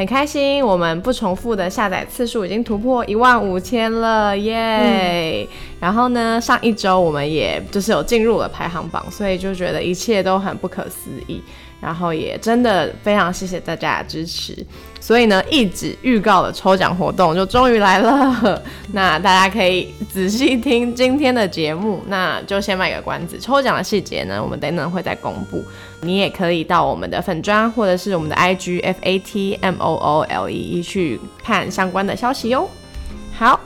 [0.00, 5.46] 很开心，我们不重复的下载次数已经突破一万五千了，耶！
[5.78, 11.42] 然后呢，上一周我们也就是有进入了排行榜，所以就觉得一切都很不可思议。
[11.80, 14.54] 然后也真的非常谢谢大家的支持，
[15.00, 18.62] 所以呢，一直预告的抽奖活动就终于来了。
[18.92, 23.38] 那大家可以仔细听今天的节目，那就先卖个关子。
[23.40, 25.64] 抽奖的细节呢，我们等等会再公布。
[26.02, 32.68] 你也可以到我们的粉砖或者是我们的 IG F A T M O O L E E 去看相关的消息哟。
[33.32, 33.58] 好。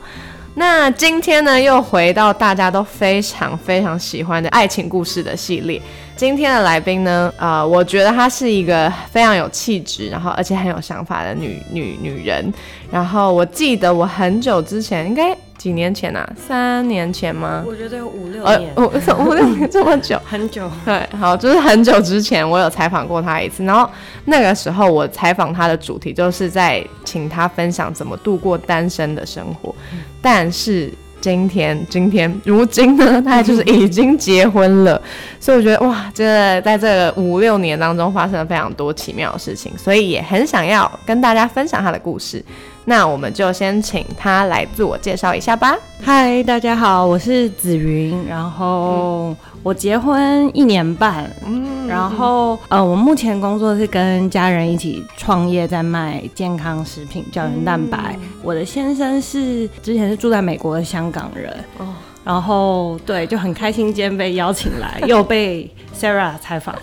[0.57, 5.83] 那今天呢，又回到大家都非常非常喜欢的爱情故事的系列。
[6.15, 12.55] 今天的来宾呢，呃，我觉得她是一个非常有气质，然后而且很有想法的女女女人。
[12.89, 17.65] 然后我记得我很久之前，应该几年前啊，三年前吗？
[17.67, 18.83] 我觉得有五六年，五
[19.27, 20.71] 五六年这么久， 很久。
[20.85, 23.89] 对，好，就是很久之前我有采访过他一次，然后
[24.27, 29.75] 那个时候我采访他的主题就是在请他分享怎么度过单身的生活，
[30.21, 30.93] 但是。
[31.21, 35.01] 今天，今天，如今呢，他就是已经结婚了，
[35.41, 42.45] 所以我觉得哇，真的在这五六年当中发生了非常多奇妙的事情，所以也很想要跟大家分享他的故事。
[42.87, 45.75] 那我们就先请他来自我介绍一下吧。
[46.03, 58.19] 嗨，大家好，我是紫云，然后我结婚一年半，嗯，然后呃，我目前工作是跟家人一起创业，在卖健康食品、胶原蛋白。
[58.43, 61.87] 我的先生是之前是住在美国的香港人，哦，
[62.23, 66.75] 然后对，就很开心今天被邀请来， 又被 Sarah 采访，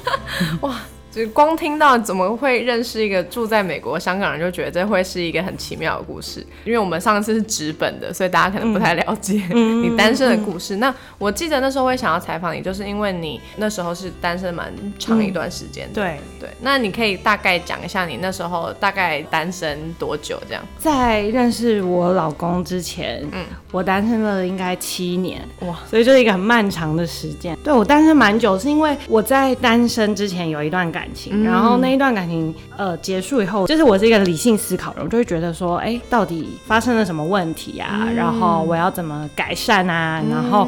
[0.61, 0.73] 哇。
[1.11, 6.39] 就光听到怎么会认识一个住在美国香港人，就觉得这会是一个很奇妙的故事。
[6.63, 10.77] 因为我们上次是纸本的，所以大家可能不太了解 你单身的故事。
[10.77, 15.89] 那我记得那时候会想要采访你，就是因为你那时候是单身蛮长一段时间。
[15.93, 20.41] 对对，那你可以大概讲一下你那时候大概单身多久？
[20.47, 27.57] 这样，在认识我老公之前，嗯，我单身了应该七年哇，所以就是一个很漫长的时间。
[27.61, 31.00] 对我单身蛮久，是因为我在单身之前有一段感。
[31.01, 38.07] 感情，然后那一段感情呃结束以后，就是我是一个理性思考人，我就会觉得说，哎，到底发生了什么问题啊？
[38.15, 40.21] 然后我要怎么改善啊？
[40.29, 40.67] 然后，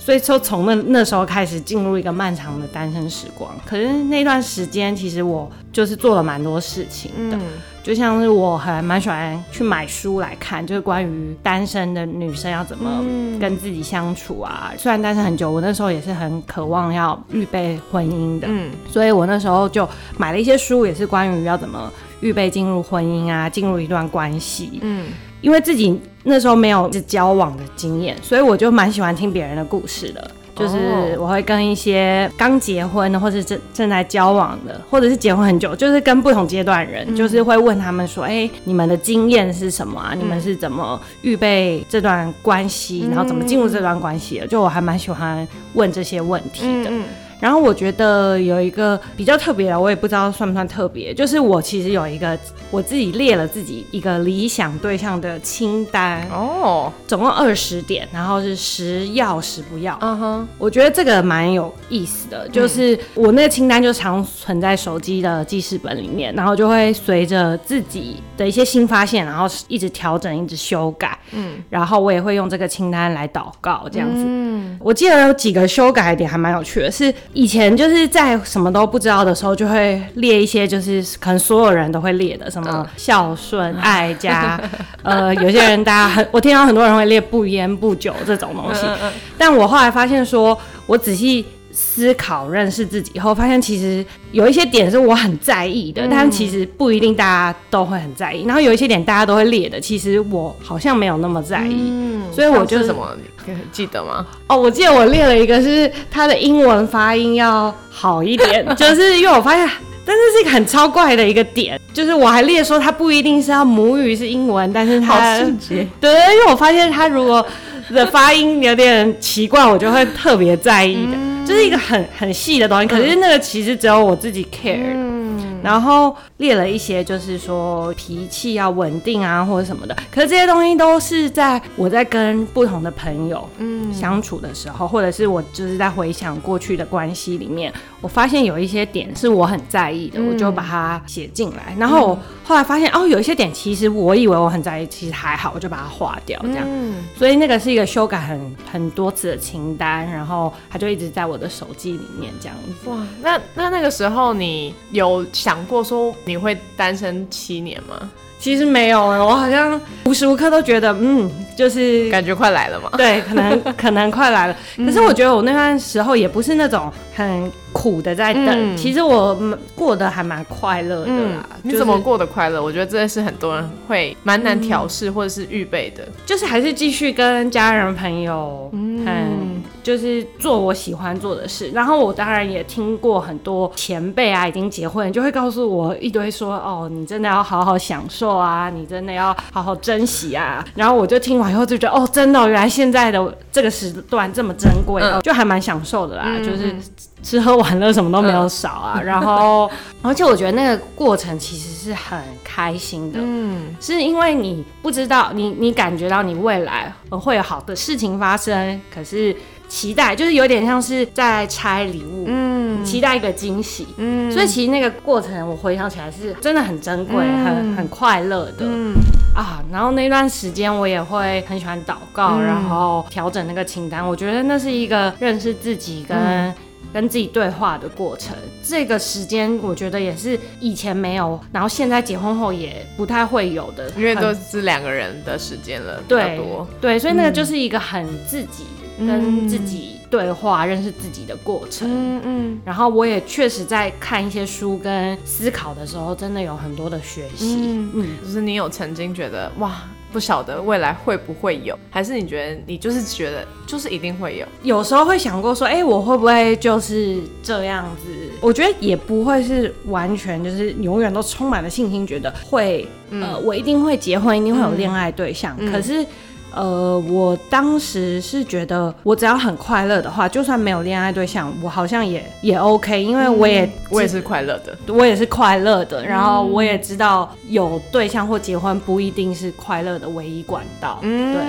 [0.00, 3.54] 所以就从那那时候开始进入一个漫长的单身时光。
[3.64, 7.38] 可是那段时间，其实我就是做了蛮多事情的。
[7.88, 13.02] 就像是我还蛮喜欢去买书来看，就是关于单身的女生要怎么
[13.40, 14.74] 跟自己相处啊。
[14.76, 19.88] 虽然单身很久，我那时候也是很渴望要预备婚姻的，嗯，所以我那时候就
[20.18, 21.90] 买了一些书，也是关于要怎么
[22.20, 25.06] 预备进入婚姻啊，进入一段关系，嗯，
[25.40, 30.30] 因为自己那时候没有交往的经验，所以我就蛮喜欢听别人的故事的。
[30.58, 40.14] 就是我会跟一些刚结婚的，或是正正在交往的，或者是结婚很久，就是跟不同阶段人，就是会问他们说：“哎，你们的经验是什么啊？
[40.16, 46.90] 你们是怎么预备这段关系，然后怎么进入这段关系的？”就我还蛮喜欢问这些问题的。
[47.40, 52.36] 然后我觉得有一个比较特别的，我也不知道算不算特别，就是我其实有一个
[52.70, 59.96] 我自己列了自己一个理想对象的清单哦，总共二十点，然后是十要十不要。
[60.00, 71.16] 嗯哼，我觉得这个蛮有意思的，就是我那个清单就常存在手机的记事本里面，然后就会随着自己的一些新发现，然后一直调整，一直修改。
[71.32, 74.24] 嗯，然后我也会用这个清单来祷告，这样子。
[74.26, 77.14] 嗯，我记得有几个修改点还蛮有趣的，是。
[77.34, 84.60] 以前就是在什么都不知道的时候，就会列一些，就是可能所有人都会列的，什么孝顺、爱家，
[85.02, 88.86] 呃，有些人大家很，我听到很多人会列不烟不酒这种东西。
[89.36, 91.44] 但我后来发现，说我仔细
[91.80, 98.44] 思考、认识自己以后，发现其实有一些点是我很在意的，但其实不一定大家都会很在意。
[98.44, 101.76] 然后有一些点大家都会列的，其实我好像没有那么在意。
[101.78, 103.16] 嗯，所以我就什么。
[103.72, 104.26] 记得吗？
[104.46, 109.66] 哦，我记得我列了一个，是他的英文发音要好一点， 就是因为我发现，
[110.04, 115.38] 但是是一个很超怪的一个点，就是我还列说他不一定是要母语是英文，但是它
[115.98, 117.42] 对，因为我发现他如果
[117.88, 121.16] 的发音有点奇怪，我就会特别在意的，
[121.48, 122.86] 就是一个很很细的东西。
[122.86, 124.92] 可是那个其实只有我自己 care。
[124.94, 125.18] 嗯
[125.60, 129.96] 然后列了一些就是说脾气要稳定啊或者什么的。
[130.08, 141.74] 可是这些东西都是在我在跟不同的朋友嗯相处的时候，或者是我就是在回想过去的关系里面，我发现有一些点是我很在意的，我就把它写进来。
[141.78, 146.64] 然后我后来发现哦，有一些点其实我以为我很在意，其实还好，我就把它划掉这样。
[146.66, 152.88] 嗯所以那个是一个修改很很多次的清单，然后它就一直在我的手机里面这样子。
[152.88, 158.08] 哇，那那那个时候你有想过说你会单身七年吗？
[158.38, 162.88] 其实没有哎，我好像无时无刻都觉得，嗯，就是感觉快来了嘛。
[162.96, 164.56] 对，可能 可能快来了。
[164.76, 169.38] 可是我觉得我那段时候也不是那种很苦的在等，其实我
[169.76, 171.48] 过得还蛮快乐的啦。
[171.62, 172.60] 你怎么过得快乐？
[172.60, 179.47] 我觉得这是很多人会蛮难调试或者是预备的，就是还是继续跟家人朋友，嗯，
[179.88, 181.70] 就是做我喜欢做的事。
[181.70, 188.38] 然后我当然也听过很多前辈啊，已经结婚，就会告诉我一堆说，哦，你真的要好好享受。
[188.38, 190.64] 啊，你真的要好好珍惜啊！
[190.74, 196.38] 然后我就听完以后就觉得，哦，真的，原来现在的这个时段这么珍贵，就还蛮享受的啦。
[196.38, 196.76] 就是
[197.22, 199.00] 吃喝玩乐什么都没有少啊。
[199.02, 199.68] 然后，
[200.02, 209.34] 而且我觉得那个过程其实是很开心的，嗯，是因为你不知道，你你感觉到你未来会有好的事情发生，可是。
[209.68, 218.94] 期待就是有点像是在拆礼物，嗯，期待一个惊喜，嗯，所以其实那个过程我回想起来是真的很珍贵、很很快乐的，嗯。
[219.34, 226.52] 啊，然后那段时间我也会很喜欢祷告，然后调整那个清单，我觉得那是一个认识自己跟
[226.92, 228.34] 跟自己对话的过程。
[228.64, 236.40] 这个时间我觉得也是以前没有，然后现在结婚后也不太会有的，因为都是两个人的时间了，对
[236.80, 238.64] 对，所以那个就是一个很自己。
[239.06, 241.88] 跟自己对话、认识自己的过程。
[241.90, 242.60] 嗯嗯。
[242.64, 247.56] 然后我也确实在看一些书跟思考的时候，真的有很多的学习。
[247.60, 248.06] 嗯嗯。
[248.24, 254.46] 就是你有曾经觉得哇，不晓得未来会不会有，还是你觉得你就是觉得就是一定会有？
[254.62, 258.10] 有时候会想过说，哎，我会不会就是这样子？
[258.40, 265.56] 我觉得也不会是完全就是永远都充满了信心，觉得会呃，我一定会结婚，一定会有恋爱对象。
[265.70, 266.04] 可是。
[266.54, 276.04] 呃，我当时是觉得，我只要很快乐的话，就算没有恋爱对象，我好像也也 OK，因为我也我也是快乐的，我也是快乐的。
[276.04, 280.98] 然后我也知道，有对象或结婚不一定是快乐的唯一管道。
[281.02, 281.42] 嗯，对，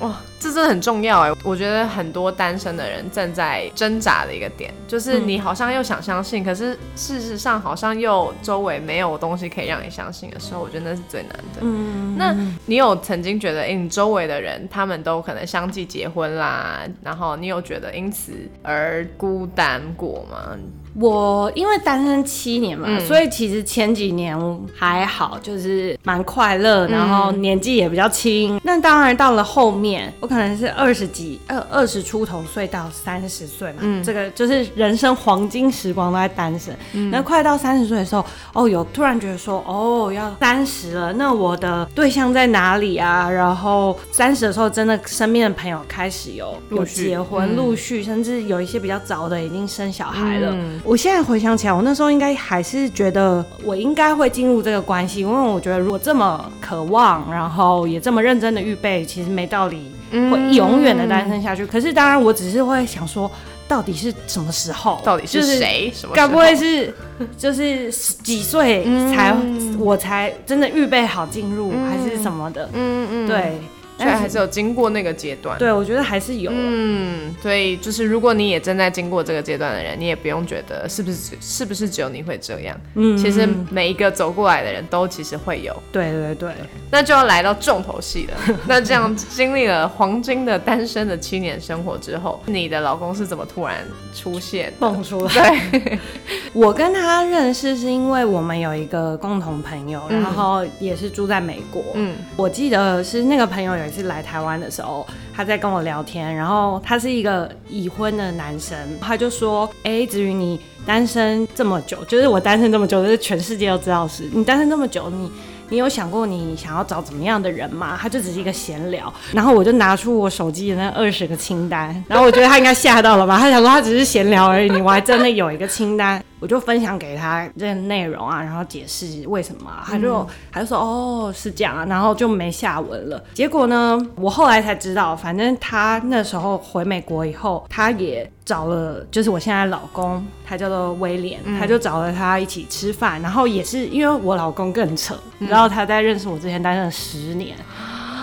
[0.00, 0.16] 哇。
[0.42, 11.60] 这真的很重要哎，我觉得很多单身的人正在挣扎的一个点，就是你好像又想相信，可是事实上好像又周围没有东西可以让你相信的时候，我觉得那是最难的。
[11.60, 12.34] 嗯，那
[12.66, 18.32] 你有曾经觉得，哎，你周围的人他们都可能相继结婚啦，然后你有觉得因此
[18.64, 20.58] 而孤单过吗？
[20.94, 24.38] 我因为单身七年嘛，所以其实前几年
[24.76, 28.60] 还好，就是蛮快乐，然后年纪也比较轻。
[28.62, 36.76] 那当然到了后面，我可能是二十几、二二十出头岁到三十岁嘛，这个就是人生黄金时光都在单身。
[37.10, 43.30] 那快到三十岁的时候，哦，有突然觉得说，哦，要三十了，那我的对象在哪里啊？
[43.30, 50.54] 然后三十的时候，真的身边的朋友开始有有结婚，陆续，甚至有一些比较早的已经生小孩了。
[50.84, 61.64] 我现在回想起来，我那时候应该还是觉得我应该会进入这个关系，因为我觉得如果这么渴望，然后也这么认真的预备，其实没道理会永远的单身下去。
[61.64, 63.30] 可是当然，我只是会想说，
[63.68, 65.00] 到底是什么时候？
[65.04, 65.92] 到底是谁？
[66.12, 66.92] 该不会是
[67.38, 68.84] 就是几岁
[69.14, 69.34] 才
[69.78, 72.68] 我才真的预备好进入，还是什么的？
[72.72, 73.60] 嗯嗯，对。
[74.04, 76.50] 但还是有经过那个阶段，对我觉得还是有。
[76.54, 82.76] 嗯，所以就是如果你也正在经过这个阶段的人，你也不用觉得是不是是不是只有你会这样。
[82.94, 85.74] 嗯，其实每一个走过来的人都其实会有。
[85.92, 86.52] 对对对，
[86.90, 88.56] 那就要来到重头戏了。
[88.66, 95.70] 那这样经历了黄金的单身的七年生活之后，你的老公是怎么突然出现蹦出来？
[95.70, 95.98] 对，
[96.52, 101.84] 我跟他认识是因为我们有一个共同朋友，然后也是住在美国。
[101.94, 103.91] 嗯，我记得是那个朋友有。
[103.92, 115.30] 是来台湾的时候，他在跟我聊天，然后他是一个已婚的男生，他就说：“哎，子瑜，你单身这么久，就是我单身这么久，就是全世界都知道是你单身这么久，你
[115.68, 126.22] 你有想过你想要找怎么样的人吗？”他就只是一个闲聊，然后我就拿出我手机的那二十个清单，然后我觉得他应该吓到了吧，他想说他只是闲聊而已，你我还真的有一个清单。
[126.42, 133.22] 我就分享给他这个内容啊，然后解释为什么，他就他就说哦是这样啊，然后就没下文了。
[133.32, 147.56] 结果呢，我后来才知道，反正他那时候回美国以后，他也找了，就是我现在老公，他叫做威廉，他就找了他一起吃饭，然后也是因为我老公更扯，然后他在认识我之前待了十年。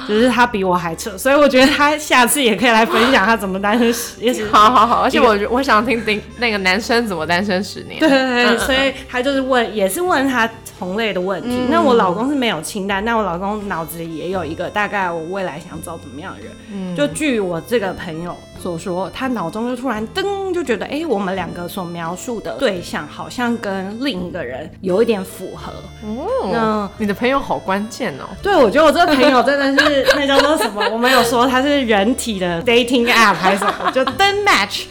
[0.10, 8.00] 只是他比我还扯，所以我觉得他下次也可以来分享他怎么单身十，年 好好好，而且我我想听听那个男生怎么单身十年。
[8.00, 10.50] 对对对，所以他就是问，也是问他
[10.80, 11.68] 同类的问题。
[11.70, 16.51] 那我老公是没有清单，那我老公脑子里也有一个大概我未来想找怎么样的人。
[16.74, 18.36] 嗯，就据我这个朋友。
[18.62, 25.72] 所说，他脑中就突然噔，就觉得哎，我们两个所描述的对象好像跟另一个人有一点符合。
[26.06, 28.28] 哦，那你的朋友好关键哦。
[28.44, 30.88] 对，我觉得我这个朋友真的是那叫做什么？
[30.91, 33.91] 我们有说它是人体的 dating app 还是什么？
[33.91, 34.84] 就登 match，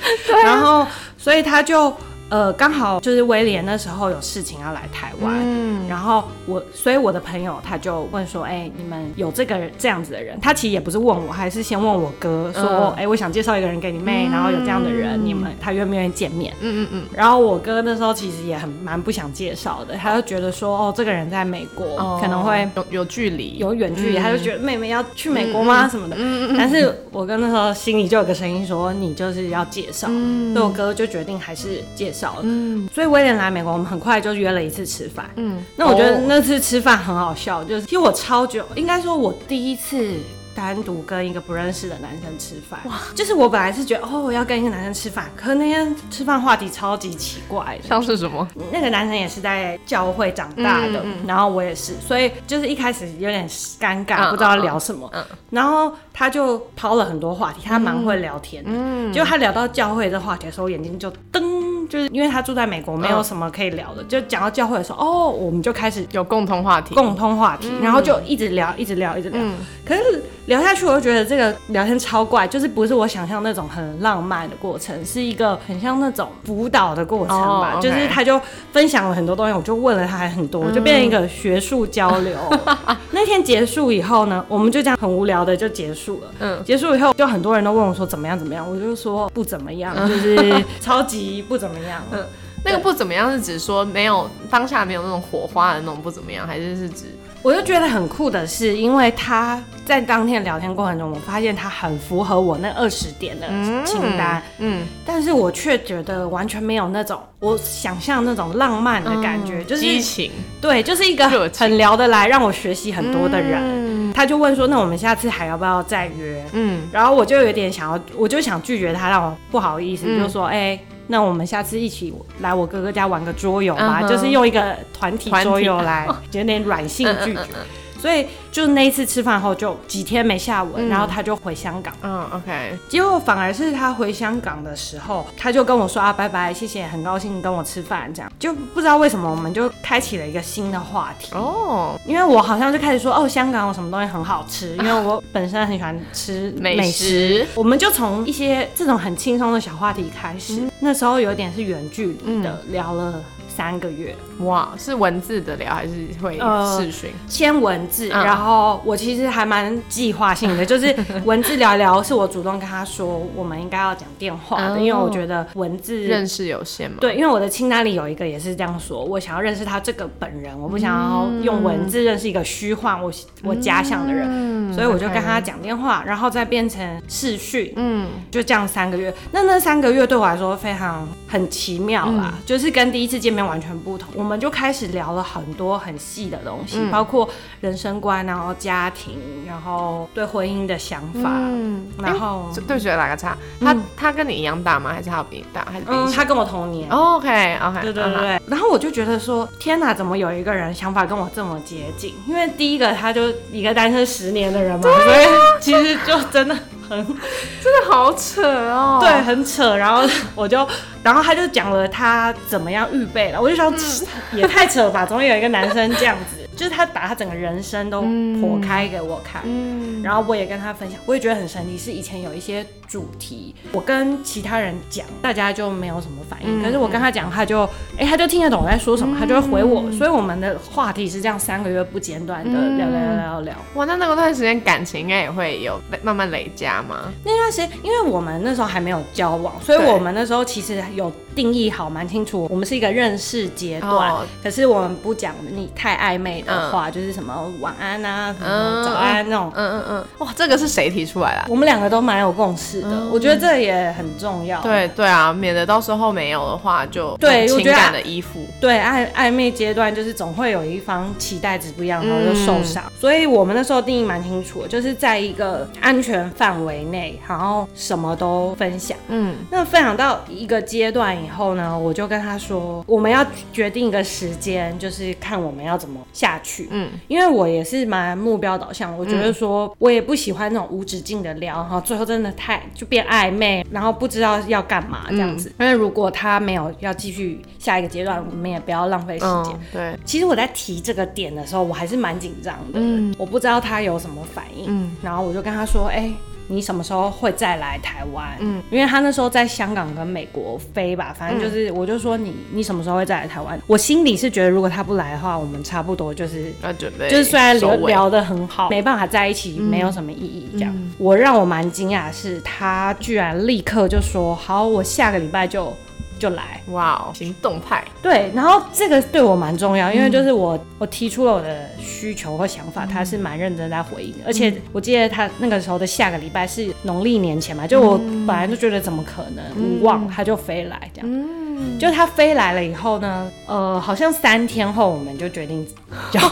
[0.44, 0.86] 然后
[1.16, 1.96] 所以他就。
[2.30, 10.38] 呃，刚好就是威廉那时候有事情要来台湾，嗯，然后我，所以我的朋友他就问说，哎，你们有这个这样子的人？
[10.40, 16.52] 他其实也不是问我，还是先问我哥说，哎，我想介绍一个人给你妹，然后有这样的人，你们他愿不愿意见面？
[16.60, 17.02] 嗯嗯嗯。
[17.14, 25.88] 然后我哥那时候其实也很蛮不想介绍的，他就觉得说，哦，这个人在美国可能会有有距离，有远距离，他就觉得妹妹要去美国吗？
[25.88, 26.16] 什么的。
[26.18, 32.17] 嗯嗯但是我哥那时候心里就有个声音说，你就是要介绍，所以我哥就决定还是介绍。
[32.42, 35.28] 嗯，所以威廉来美国，我们很快就约了一次吃饭。
[35.36, 40.14] 嗯，那我觉得那次吃饭很好笑，就是其实我超久，应该说我第一次。
[40.58, 42.98] 单独跟一个不认识的男生吃饭，哇！
[43.14, 48.46] 就是我本来是觉得哦，我要跟一个男生吃饭，可那天吃饭话题超级奇怪，像是什么？
[48.72, 55.08] 那个男生也是在教会长大的，然后我也是，所以就是一开始有点尴尬，不知道聊什么。
[55.50, 58.70] 然后他就抛了很多话题，他蛮会聊天的。
[58.72, 69.40] 嗯，就他聊到教会这话题的时候，眼睛就噔，就是因为他住在美国，没有什么可以聊的，就讲到教会的时候，哦，我们就开始有共同话题，共通话题，然后就一直聊，一直聊，一直聊。
[69.86, 70.24] 可是。
[70.48, 77.78] 聊下去，我就觉得这个聊天超怪，就是不是我想象那种很浪漫的过程，是一个很像那种辅导的过程吧。
[77.82, 78.40] 就是他就
[78.72, 82.34] 分享了很多东西，我就问了他还很多，就变成一个学术交流。
[83.12, 86.28] 那天结束以后呢，我们就这样很无聊的就结束了。
[86.38, 92.02] 嗯，结束以后就很多人都问我说怎么样怎么样，我就说不怎么样，就是超级不怎么样。
[92.10, 92.24] 嗯，
[92.64, 97.04] 那个不怎么样是指说没有当下没有那种火花的那种不怎么样，还是是指？
[97.42, 103.46] 我就觉得很酷的是，因为他在当天聊天过程中，我发现他很符合我那二十点的
[103.84, 114.12] 清单，嗯，但是我却觉得完全没有那种我想象那种浪漫的感觉，就是激情，对，就是一个很聊得来，让我学习很多的人。
[114.12, 120.78] 他就问说：“那我们下次还要不要再约？”嗯，然后我就有点想要，我就想拒绝他，让我不好意思，就说：“哎。”
[121.08, 127.42] 那我们下次一起来我哥哥家玩个桌游吧，就是用一个团体桌游来， 有点软性拒绝。
[127.98, 131.92] 所以就那一次吃饭后，就几天没下文，然后他就回香港。
[132.02, 132.78] 嗯，OK。
[132.88, 141.98] 结果反而是他回香港的时候，他就跟我说啊，拜拜，谢谢，很高兴跟我吃饭，这样就不知道为什么我们就开启了一个新的话题哦。
[142.06, 150.62] 因为我好像就开始说哦，香港有什么东西很好吃，因为我本身很喜欢吃美食，我们就从一些这种很轻松的小话题开始。
[150.80, 153.22] 那时候有点是远距离的聊了。
[153.58, 155.92] 三个月哇，是文字的聊还是
[156.22, 156.38] 会
[156.78, 157.10] 视讯？
[157.26, 166.98] 先文字，然后我其实还蛮计划性的，就是文字聊聊，是我主动跟他说我们应该要讲电话的，因为我觉得文字认识有限嘛。
[167.00, 179.12] 对，因为我的清单里有一个也是这样说，我想要认识他这个本人，我不想要用文字认识一个虚幻我我假想的人，所以我就跟他讲电话，然后再变成视讯，嗯，就这样三个月。
[179.32, 183.48] 那那三个月对我来说非常很奇妙啦，就是跟第一次见面。
[183.48, 187.26] 完全不同，我们就开始聊了很多很细的东西，包括
[187.62, 194.92] 人生观，然后家庭，然后对婚姻的想法，嗯，然后对不起，打个岔，他他跟你一样大吗？
[194.92, 195.66] 还是他比你大？
[195.72, 196.90] 还是嗯，他跟我同年。
[196.90, 198.40] OK OK，对对对。
[198.46, 202.14] 然后我就觉得说，天哪，怎么有一个人想法跟我这么接近？
[202.26, 205.26] 因为第一个他就一个单身十年的人嘛，所以
[205.60, 206.54] 其实就真的。
[206.88, 207.06] 很，
[207.62, 208.98] 真的好扯哦。
[209.00, 209.76] 对，很扯。
[209.76, 210.02] 然后
[210.34, 210.66] 我就，
[211.02, 213.40] 然后他就讲了他怎么样预备了。
[213.40, 213.72] 我就想，
[214.32, 216.37] 也太扯吧，总有一个男生这样子。
[216.58, 219.42] 就是他把他整个人生都剖开给我看，
[220.02, 227.62] 然后我也跟他分享，我也觉得很神奇，是以前有一些主题，我跟其他人讲，大家就没有什么反应，可是我跟他讲，他就
[227.96, 233.54] 哎，他就听得懂我在说什么，他就会回我，所以我们的话题是这样三个月不间断的聊聊聊聊聊。
[233.74, 237.12] 哇，那那段时间感情应该也会有慢慢累加吗？
[237.24, 246.44] 那段时间，因为我们那时候还没有交往，所以我们那时候其实有定义好蛮清楚，我们是一个认识阶段，可是我们不讲你太暧昧。
[246.48, 251.44] 的话就是什么晚安啊，什么早安那种，嗯嗯嗯，哇，这个是谁提出来的？
[251.48, 254.60] 我们两个都蛮有共识的，我觉得这也很重要。
[254.62, 258.46] 对对啊，免得到时候没有的话就对情感的依附。
[258.60, 262.82] 对暧暧昧阶段就是总会有一方期待值不一样，然后就受伤。
[262.98, 268.96] 所以我们那时候定义蛮清楚，就是在一个安全范围内，然后什么都分享。
[269.08, 276.37] 嗯，那分享到一个阶段以后呢，我就跟他说，我们要决定一个时间，就是看我们要怎么下。
[276.42, 285.52] 去，嗯，因为我也是蛮目标导向，我觉得说我也不喜欢那种无止境的聊，然后最后真的太就变暧昧，然后不知道要干嘛这样子。
[285.58, 289.58] 因为如果他没有要继续下一个阶段，我们也不要浪费时间。
[289.72, 296.12] 对，其实我在提这个点的时候，我还是蛮紧张的，嗯，我不知道他有什么反应，嗯，然后我就跟他说，哎。
[296.48, 298.36] 你什么时候会再来台湾？
[298.40, 303.60] 嗯，因为他那时候在香港跟美国飞吧，反正就是，我就说你你什么时候会再来台湾？
[303.66, 310.48] 我心里是觉得，如果他不来的话，我们差不多就是要准备，就是虽然聊聊得很好，没办法在一起，没有什么意义。
[310.52, 315.72] 这样，我让我蛮惊讶的是，他居然立刻就说好，我下个礼拜就。
[316.18, 316.60] 就来。
[316.68, 317.82] 哇哦，行动派。
[318.02, 335.66] 对，然后这个对我蛮重要，因为就是我我提出了我的需求和想法，他是蛮认真在回应，而且我记得他那个时候的下个礼拜是农历年前嘛，就我本来就觉得怎么可能无望，他就飞来这样，嗯，就他飞来了以后呢，呃，好像三天后我们就决定
[336.10, 336.20] 交。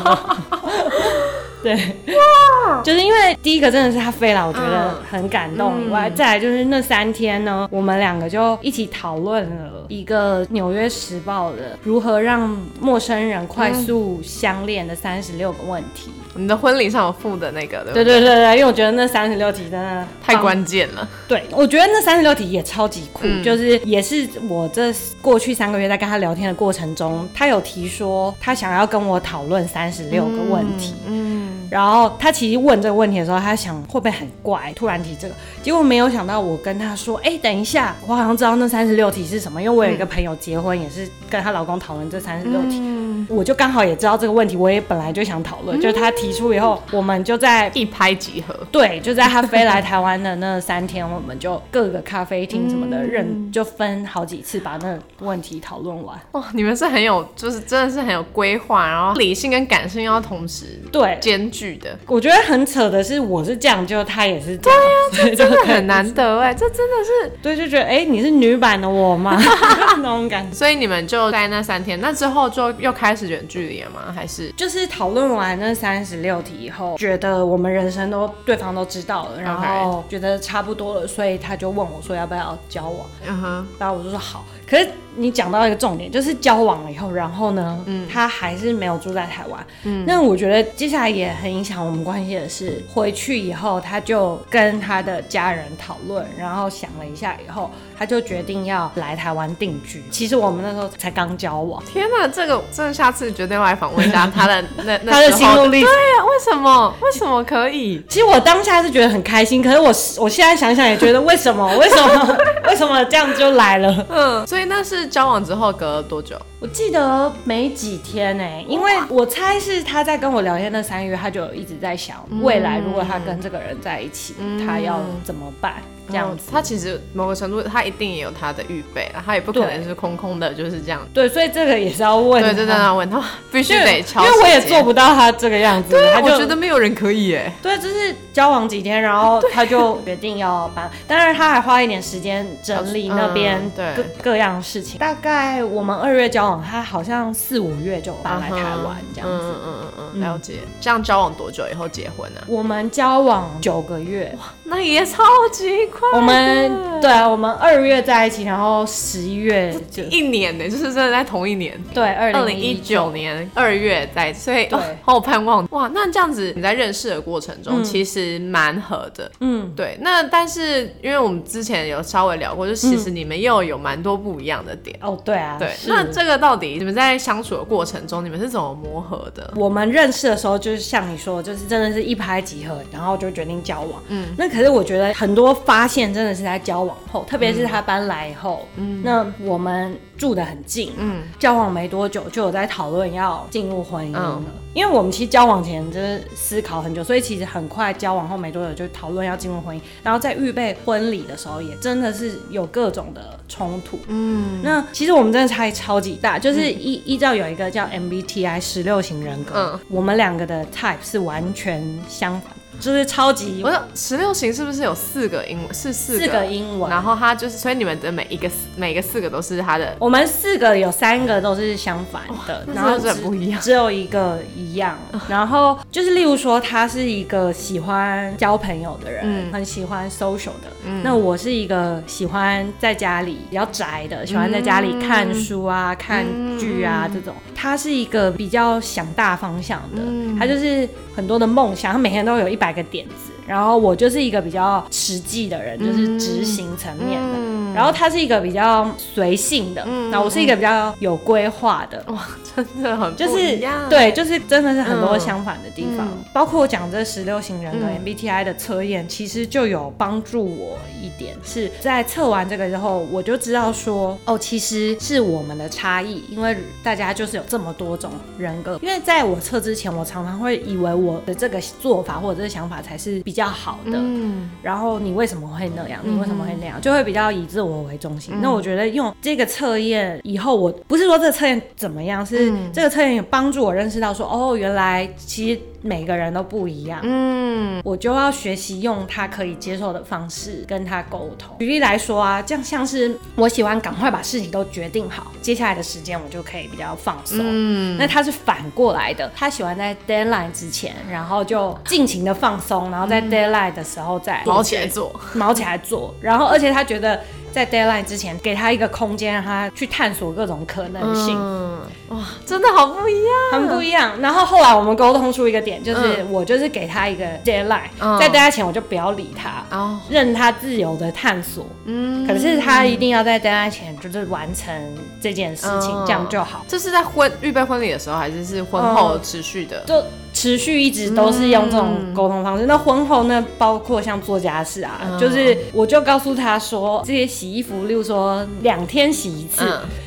[1.66, 1.75] 对，
[2.14, 5.85] 哇，就是因为第一个真的是他飞了，我觉得很感动。
[5.85, 16.12] 以外，再来就是那三天呢，我们两个就一起讨论了一个《纽约时报》的如何让陌生人快速相恋的三十六个问题。
[16.37, 21.08] 你的婚礼上有附的那个，对对对对，因为我觉得那三十六题真的太关键了。
[21.26, 30.94] 对，我觉得那三十六题也超级酷，就是也是我这过去三个月在跟他聊天的过程中，他有提说他想要跟我讨论三十六个问题。
[31.08, 31.55] 嗯。
[31.70, 42.80] 然后他其实问这个问题的时候，他想会不会很怪，突然提这个，结果没有想到我跟他说，哎，等一下，我好像知道那三十六题是什么，因为我有一个朋友结婚也是跟她老公讨论这三十六题，
[43.28, 56.17] 我就刚好也知道这个问题，我也本来就想讨论，就是他提出以后，我们就在一拍即合，对，就在他飞来台湾的那三天，我们就各个咖啡厅什么的，认就分好几次把那问题讨论完。
[56.32, 61.50] 哇， 你们是很有，就是真的是很有规划，然后理性跟感性要同时对兼。
[61.56, 64.80] 剧的，我觉得很扯的是，我是这样，就他也是这样，
[65.12, 69.40] 对呀， 真的很难得哎，这真的是，对，就觉得哎，你是女版的我吗？
[69.99, 70.54] 那种感觉。
[70.54, 74.12] 所以你们就在那三天，那之后就又开始远距离了吗？
[74.14, 84.45] 还是就是讨论完那三十六题以后，觉得我们人生都对方都知道了，然后觉得差不多了，所以他就问我说要不要交往，嗯哼，然后我就说好。
[84.69, 97.71] 可是你讲到一个重点，就是交往了以后，然后呢，嗯，他还是没有住在台湾，嗯，那我觉得接下来也很影响我们关系的是，回去以后他就跟他的家人讨论，然后想了一下以后。
[97.99, 100.05] 他就决定要来台湾定居。
[100.11, 101.83] 其实我们那时候才刚交往。
[101.87, 105.91] 天哪，这个真的下次绝对要来访问一下他的那 他的心路历程。
[105.91, 106.95] 对呀，为什么？
[107.00, 108.05] 为什么可以？
[108.07, 109.87] 其实我当下是觉得很开心，可是我
[110.23, 111.67] 我现在想想也觉得为什么？
[111.79, 112.37] 为什么？
[112.69, 114.07] 为什么这样就来了？
[114.11, 116.36] 嗯，所以那是交往之后隔了多久？
[116.60, 124.34] 我记得没几天呢，因为我猜是他在跟我聊天那三个月，他就一直在想未来如果他跟这个人在一起，
[124.66, 125.82] 他要怎么办。
[126.08, 131.00] 这样子，他其实某个程度，他一定也有他的预备了，他也不可能是空空的，就是这样。
[131.12, 134.25] 对，所以这个也是要问，对，真的要问他，必须得敲。
[134.25, 137.52] 因为我也做不到他这个样子，对，我觉得没有人可以哎。
[137.62, 144.99] 对，就是交往几天，然后他就决定要搬，当然他还花一点时间整理那边各各样事情。
[144.99, 149.45] 大概我们二月交往，他好像四五月就搬来台湾这样子。
[149.45, 150.60] 嗯嗯嗯嗯，了解。
[150.80, 152.40] 这样交往多久以后结婚呢？
[152.47, 155.86] 我们交往九个月，哇那也超级。
[155.99, 156.19] 快！
[156.19, 161.80] 我们对啊，我们二月在一起，然后十一月就一年呢，就是真的在同一年。
[161.95, 164.69] 对，二二零一九年二月在，所以
[165.02, 165.91] 好盼望哇！
[165.95, 169.30] 那这样子你在认识的过程中，其实蛮合的。
[169.41, 169.97] 嗯，对。
[170.00, 174.99] 那但是因为我们之前有稍微聊过，就其实你们又有蛮多不一样的点。
[175.00, 175.56] 哦，对啊。
[175.59, 175.71] 对。
[175.87, 179.52] 那这个到底你们在相处的过程中，你们是怎么磨合的？
[179.56, 184.02] 我们认识的时候，就是像你说，就是真的是一拍即合，然后就决定交往。
[184.09, 184.28] 嗯。
[184.37, 189.96] 那可是我觉得很多发现真的是在交往后，特别是他搬来以后，嗯，那我们。
[190.16, 194.42] 住得很近，嗯，交往没多久就有在讨论要进入婚姻了。
[194.72, 199.80] 因为我们其实交往前就是思考很久，所以其实很快交往后没多久就讨论要进入婚姻。
[200.02, 203.99] 然后在预备婚礼的时候，也真的是有各种的冲突。
[204.08, 212.50] 嗯，那其实我们真的差异超级大，就是依依照有一个叫 MBTI 十六型人格，我们两个的 type 是完全相反。
[212.78, 215.75] 就是超级，我说十六型是不是有四个英文？
[215.75, 219.97] 是四个英文，然后它就是，所以你们的每一个每个四个都是它的。
[219.99, 224.97] 我们四个有三个都是相反的，然后很不一样，只有一个一样。
[225.28, 230.71] 然后就是例如说，他是一个喜欢交朋友的人，很喜欢 social 的。
[231.02, 236.25] 那我是一个喜欢在家里比较宅的，喜欢在家里看书啊、看
[236.58, 237.34] 剧啊这种。
[237.54, 240.02] 他是一个比较想大方向的，
[240.39, 243.35] 他就是很多的梦想，他每天都有一百个点子。
[243.47, 247.56] 然后我就是一个比较实际的人，就是执行层面的。
[247.75, 252.02] 然后他是一个比较随性的，那我是一个比较有规划的。
[252.06, 253.59] 哇，真的很就是
[253.91, 256.09] 对，就是真的是很多相反的地方。
[256.32, 268.78] 包括我讲这十六型人格 MBTI 的测验，其实就有帮助我一点，是在测完这个之后，我就知道说，哦，其实是我们的差异，因为大家就是有这么多种人格。
[268.80, 273.92] 因为在我测之前，我常常会以为我的这个做法或者这个想法才是比较好的。
[273.94, 274.50] 嗯。
[274.62, 276.00] 然后你为什么会那样？
[276.02, 276.80] 你为什么会那样？
[276.80, 285.60] 就会比较以自我为中心，那我觉得用这个测验以后，我不是说这个测验怎么样，是这个测验有帮助我认识到说，哦，原来其实。
[285.82, 291.56] 每个人都不一样，嗯，我就要学习用他可以接受的方式跟他沟通。
[291.58, 297.39] 举例来说啊，这样像是我喜欢赶快把事情都决定好，接下来的时间我就可以比较放松。
[297.41, 307.21] 嗯，那他是反过来的，他喜欢在 deadline 之前，然后就尽情的放松，然后在 deadline 的时候再毛起来做，毛起来做，然后而且他觉得。
[307.56, 311.34] 在 deadline 之前，给他一个空间，让他去探索各种可能性。
[311.40, 314.21] 嗯，哇，真的好不一样，很不一样。
[314.21, 317.88] 然后后来我们沟通出一个点，就是我就是给他一个 deadline，
[318.21, 319.64] 在 deadline 前我就不要理他，
[320.10, 321.66] 任他自由的探索。
[321.86, 324.75] 嗯，可是他一定要在 deadline 前就是完成
[325.19, 326.62] 这件事情，这样就好。
[326.69, 329.82] 这是在婚预备婚礼的时候，还是是婚后持续的？
[329.86, 330.04] 就。
[330.47, 332.67] 持续一直都是用这种沟通方式。
[332.67, 333.45] 那婚后呢？
[333.59, 339.65] 包括像做家事啊，就是我就告诉他说，这些洗衣服，例如说两天洗一次，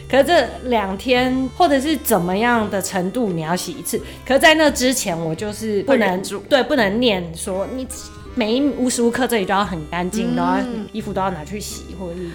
[0.10, 7.86] 可是这两天或者是怎么样的程度你要洗一次，可是在那之前我就是不能对不能念说你
[8.34, 10.58] 每一无时无刻这里都要很干净，都要
[10.94, 12.30] 衣服都要拿去洗或者是。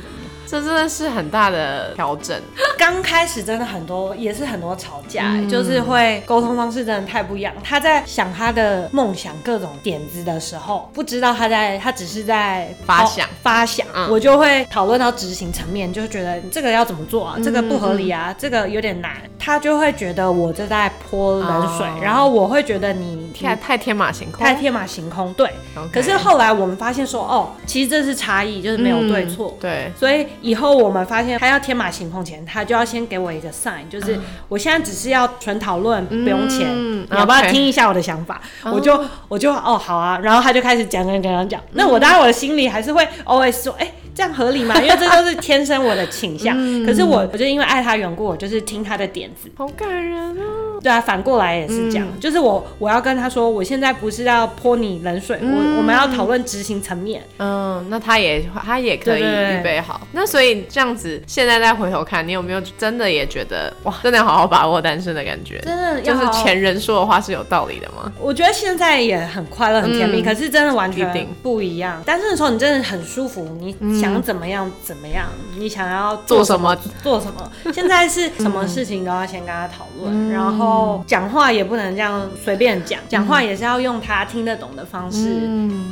[0.55, 2.41] 这真的是很大的调整。
[2.79, 7.53] 刚开始真的很多，也是很多吵架，就是会沟通方式真的太不一样。
[7.65, 13.85] 他在想他的梦想各种点子的时候，不知道他在，他只是在发想发想。
[14.09, 17.37] 我就会讨论到执行层面，就觉得这个要怎么做啊？
[17.43, 19.13] 这个不合理啊，这个有点难。
[19.39, 25.33] 他就会觉得我这在泼冷水，然后我会觉得你太太天马行空，太天马行空。
[25.35, 25.51] 对。
[25.93, 29.57] 可是后来我们发现说，哦，其实这是差异，就是没有对错。
[29.61, 29.91] 对。
[29.99, 30.27] 所以。
[30.45, 38.41] 以后我们发现他要天马行空前，他就要先给我一个 sign，就是我现在只是要纯讨论，不用钱，你要不要听一下我的想法？
[38.65, 43.91] 我就我就哦好啊，然后他就开始讲讲讲讲讲，那我当然我的心里还是会 always 说，哎。
[44.15, 44.75] 这样合理吗？
[44.81, 46.57] 因为这都是天生我的倾向。
[46.87, 49.51] 可是我，我就因为爱他缘故，我就是听他的点子。
[49.57, 50.45] 好感人啊！
[50.83, 52.07] 对啊，反过来也是这样。
[52.21, 57.23] 就是我，我要跟他说，我现在不是要泼你冷水，我我们要讨论执行层面。
[57.39, 60.07] 嗯，那他也他也可以预备好。
[60.13, 65.59] 那所以这样子，现在再回头看，你有没有真的也觉得哇，真的要好好把握单身的感觉？
[65.65, 68.13] 真的，就是前人说的话是有道理的吗？
[68.21, 70.23] 我觉得现在也很快乐，很甜蜜。
[70.23, 72.03] 可是真的完全不一样。
[72.05, 73.75] 单身的时候，你真的很舒服，你。
[74.05, 75.27] 想怎么样怎么样？
[75.57, 77.51] 你想要做什么做什么？
[77.73, 85.41] 现在是什么事情都要先跟他讨论，然后后讲话也不能这样随便讲，讲话也是要用他听得懂的方式，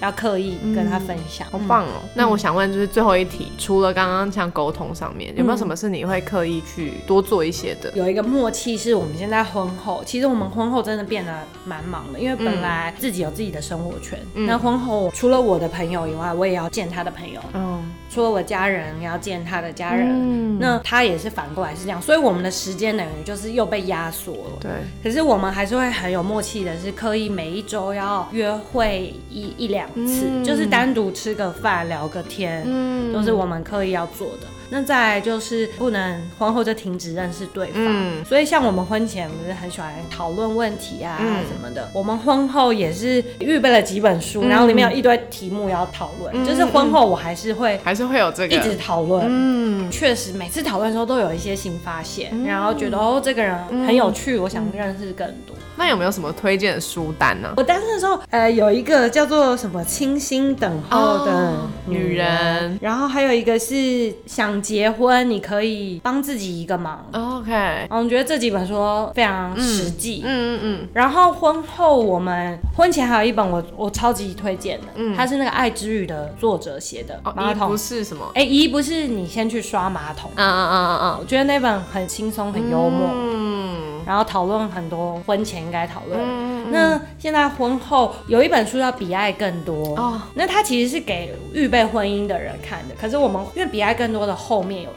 [0.00, 1.46] 要刻意跟他分享。
[1.50, 2.02] 好棒哦！
[2.14, 7.90] 那我想问，就是最后一题，除了刚刚像沟通上面，有没有什么是你会刻意去多做一些的？
[7.94, 11.32] 有一个默契是我们现在婚后，其实我们婚后真的变得
[11.64, 17.40] 蛮忙的，因为本来自己有自己的生活圈，那婚后除了我的朋友以外，我也要见他的朋友。
[17.54, 17.82] 嗯。
[18.12, 24.58] 除了我家人要见他的家人，那他也是反过来是这样，所以我们的时间等于就是又被压缩了。
[24.60, 24.70] 对，
[25.02, 32.62] 可是我们还是会很有默契的，是刻意每一周要约会一一两次，就是单独吃个饭聊个天，
[33.14, 34.46] 都是我们刻意要做的。
[34.72, 48.56] 那再来就是不能婚后就停止认识对方，所以像我们婚前不是很喜欢讨论问题啊什么的，我们婚后也是预备了几本书，然后里面有一堆题目要讨论，就是婚后我还是会还是会有这个。
[48.56, 53.54] 一直讨论，嗯，确实每次讨论的时候都有一些新发现，然后觉得哦这个人
[53.86, 55.54] 很有趣，我想认识更多。
[55.76, 57.52] 那有没有什么推荐的书单呢？
[57.56, 61.54] 我单身的时候，呃，有一个叫做什么“清新等候的
[61.86, 67.04] 女人”，然后还有一个是想结婚，你可以帮自己一个忙。
[67.12, 68.74] OK，我觉得这几本书
[69.14, 70.22] 非常实际。
[70.24, 70.88] 嗯嗯嗯。
[70.92, 77.20] 然后婚后，我们婚前还有一本我我超级推荐的，嗯它是那个《爱之语》的作者写的。
[77.34, 78.30] 马桶不是什么？
[78.34, 80.30] 哎，一不是你先去刷马桶。
[80.34, 81.16] 嗯嗯嗯嗯嗯。
[81.18, 83.08] 我觉得那本很轻松，很幽默。
[83.12, 83.91] 嗯。
[84.06, 94.90] 然后讨论很多婚前应该讨论，那现在婚后有一本书叫《比爱更多》哦，那它其实是给预备婚姻的人看的，可是我们因为《比爱更多》的后面有。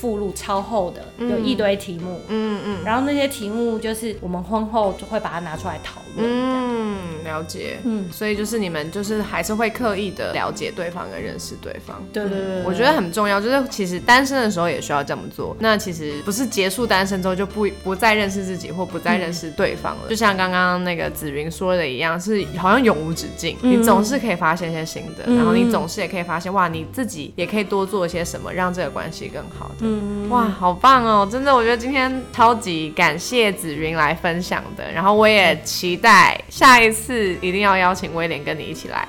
[0.00, 29.86] 附录超厚的，有一堆题目，嗯嗯，然后那些题目就是我们婚后就会把它拿出来讨论，嗯，了解，嗯，所以就是你们就是还是会刻意的了解对方跟认识对方，对对对，我觉得很重要，就是其实单身的时候也需要这么做，那其实不是结束单身之后就不不再认识自己或不再认识对方了，就像刚刚那个紫云说的一样，是好像永无止境，你总是可以发现一些新的，然后你总是也可以发现哇，你自己也可以多做一些什么，让这个关系更好的。
[30.28, 31.28] 哇，好棒哦！
[31.30, 36.07] 真的，我觉得今天超级感谢紫云来分享的，然后我也期待
[36.48, 39.08] 下一次一定要邀请威廉跟你一起来。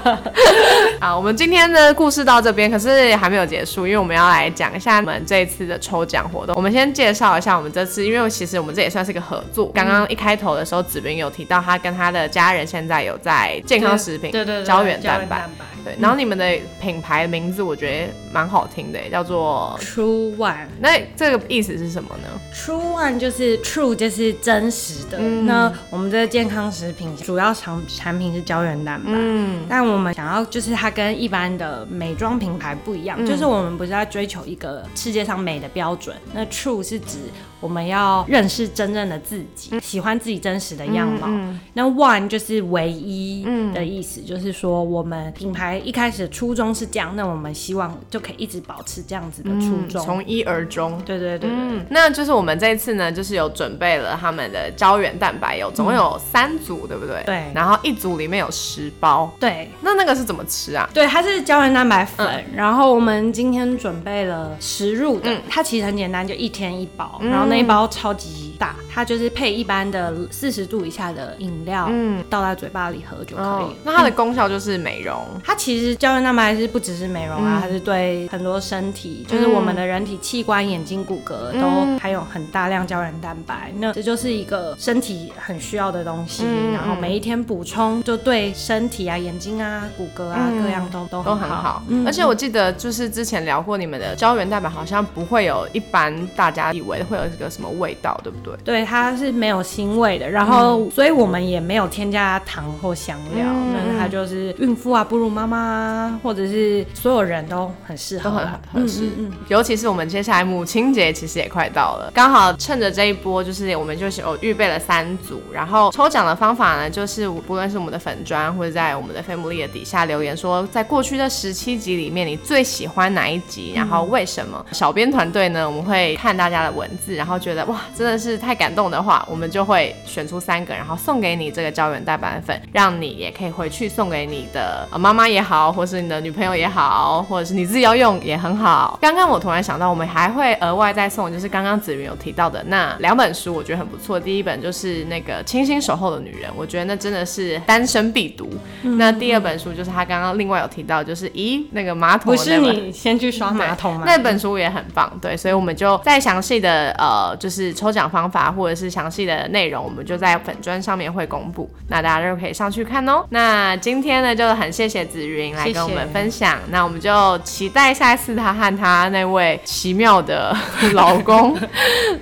[1.00, 6.54] 好，我们今天的故事到这边，可是还没有结束，因为我们要来讲一下我们这一次的抽奖活动。
[6.56, 9.70] 我们先介绍一下我们这次，因为其实我们这也算是一个合作。
[9.74, 15.48] 刚刚一开头的时候，子明有提到他跟他的家人现在有在健康食品、对对胶原蛋白。
[15.82, 20.66] 对，然后你们的品牌名字我觉得蛮好听的，叫做 True One。
[20.78, 25.18] 那这个意思是什么呢？True One 就是 True 就是真实的。
[25.18, 36.16] 那我们的健康食品主要产产品是胶原蛋白，嗯，但我们想要就是它跟一般的美妆品牌不一样，就是我们不是在追求一个世界上美的标准。
[36.32, 37.18] 那 True 是指
[37.60, 41.28] 我们要认识真正的自己，喜欢自己真实的样貌。
[41.74, 45.78] 那 One 就是唯一的意思，就是说我们品牌。
[45.90, 51.02] 一开始初衷是这样，那我们希望就可以一直保持这样子的初衷，从一而终。
[51.04, 57.22] 对对对对，那就是我们这一次呢，就是有准备了他们的胶原蛋白，有总共有三组，对不对？
[57.24, 57.50] 对。
[57.54, 59.32] 然后一组里面有十包。
[59.38, 59.70] 对。
[59.80, 60.88] 那那个是怎么吃啊？
[60.92, 62.44] 对，它是胶原蛋白粉。
[62.54, 67.20] 然后我们今天准备了十入的，它其实很简单，就一天一包。
[67.22, 73.76] 然后那一包超级大，它就是配一般的四十度以下的饮料，嗯，倒在嘴巴里喝就可以。
[73.84, 75.54] 那它的功效就是美容，它。
[75.54, 83.72] 其实胶原蛋白是不只是美容啊，它是对很多身体，就是我们的人体器官、眼睛、骨骼都含有很大量胶原蛋白。
[83.76, 91.80] 那这就是一个身体很需要的东西，然后每一天补充，就对身体啊、眼睛啊、骨骼啊各样都都都很好。
[92.04, 98.56] 而且我记得就是之前聊过，你们的胶原蛋白好像不会有一般大家以为会有一个什么味道，对不对？
[98.64, 100.28] 对，它是没有腥味的。
[100.28, 105.60] 然后，所以我们也没有添加糖或香料，那它就是孕妇啊、哺乳妈妈。
[105.60, 109.04] 啊，或者是所有人都很适合，都很合适。
[109.04, 124.66] 嗯嗯，尤其是我们接下来母亲节其实也快到了，刚好趁着这一波，就是我们就是有预备了三组，然后然后抽奖的方法呢，就是不论是我们的粉砖或者在我们的 family 的底下留言说，在过去的十七集里面，你最喜欢哪一集，然后为什么？
[124.72, 135.40] 小编团队呢，我们会看大家的文字，然后觉得哇，真的是太感动的话，我们就会选出三个，然后送给你这个胶原蛋白粉，让你也可以回去送给你的妈妈也。
[135.40, 138.98] 好，或是你的女朋友也好，或者是你自己要用也很好。
[139.00, 144.20] 刚刚我突然想到，我们还会额外再送，就是刚刚子云有提到的那两本书，我觉得很不错。
[144.20, 148.50] 第一本就是那个《清新守候的女人》，我觉得那真的是单身必读。
[148.82, 154.04] 那第二本书就是他刚刚另外有提到，就是咦那个马桶不是你先去刷马桶吗？
[154.06, 163.24] 那本书也很棒，对，所以我们就再详细的呃，就是抽奖方法或者是详细的内容，我们就在粉砖上面会公布，那大家就可以上去看哦。
[163.30, 170.56] 那今天呢，就很谢谢紫云来跟我们分享，那我们就期待下一次他和他那位奇妙的
[170.92, 171.58] 老公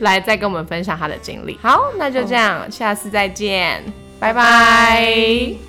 [0.01, 1.59] 来再跟我们分享他的经历。
[1.63, 3.85] 好，那就这样，下次再再见，
[4.19, 5.68] 拜拜。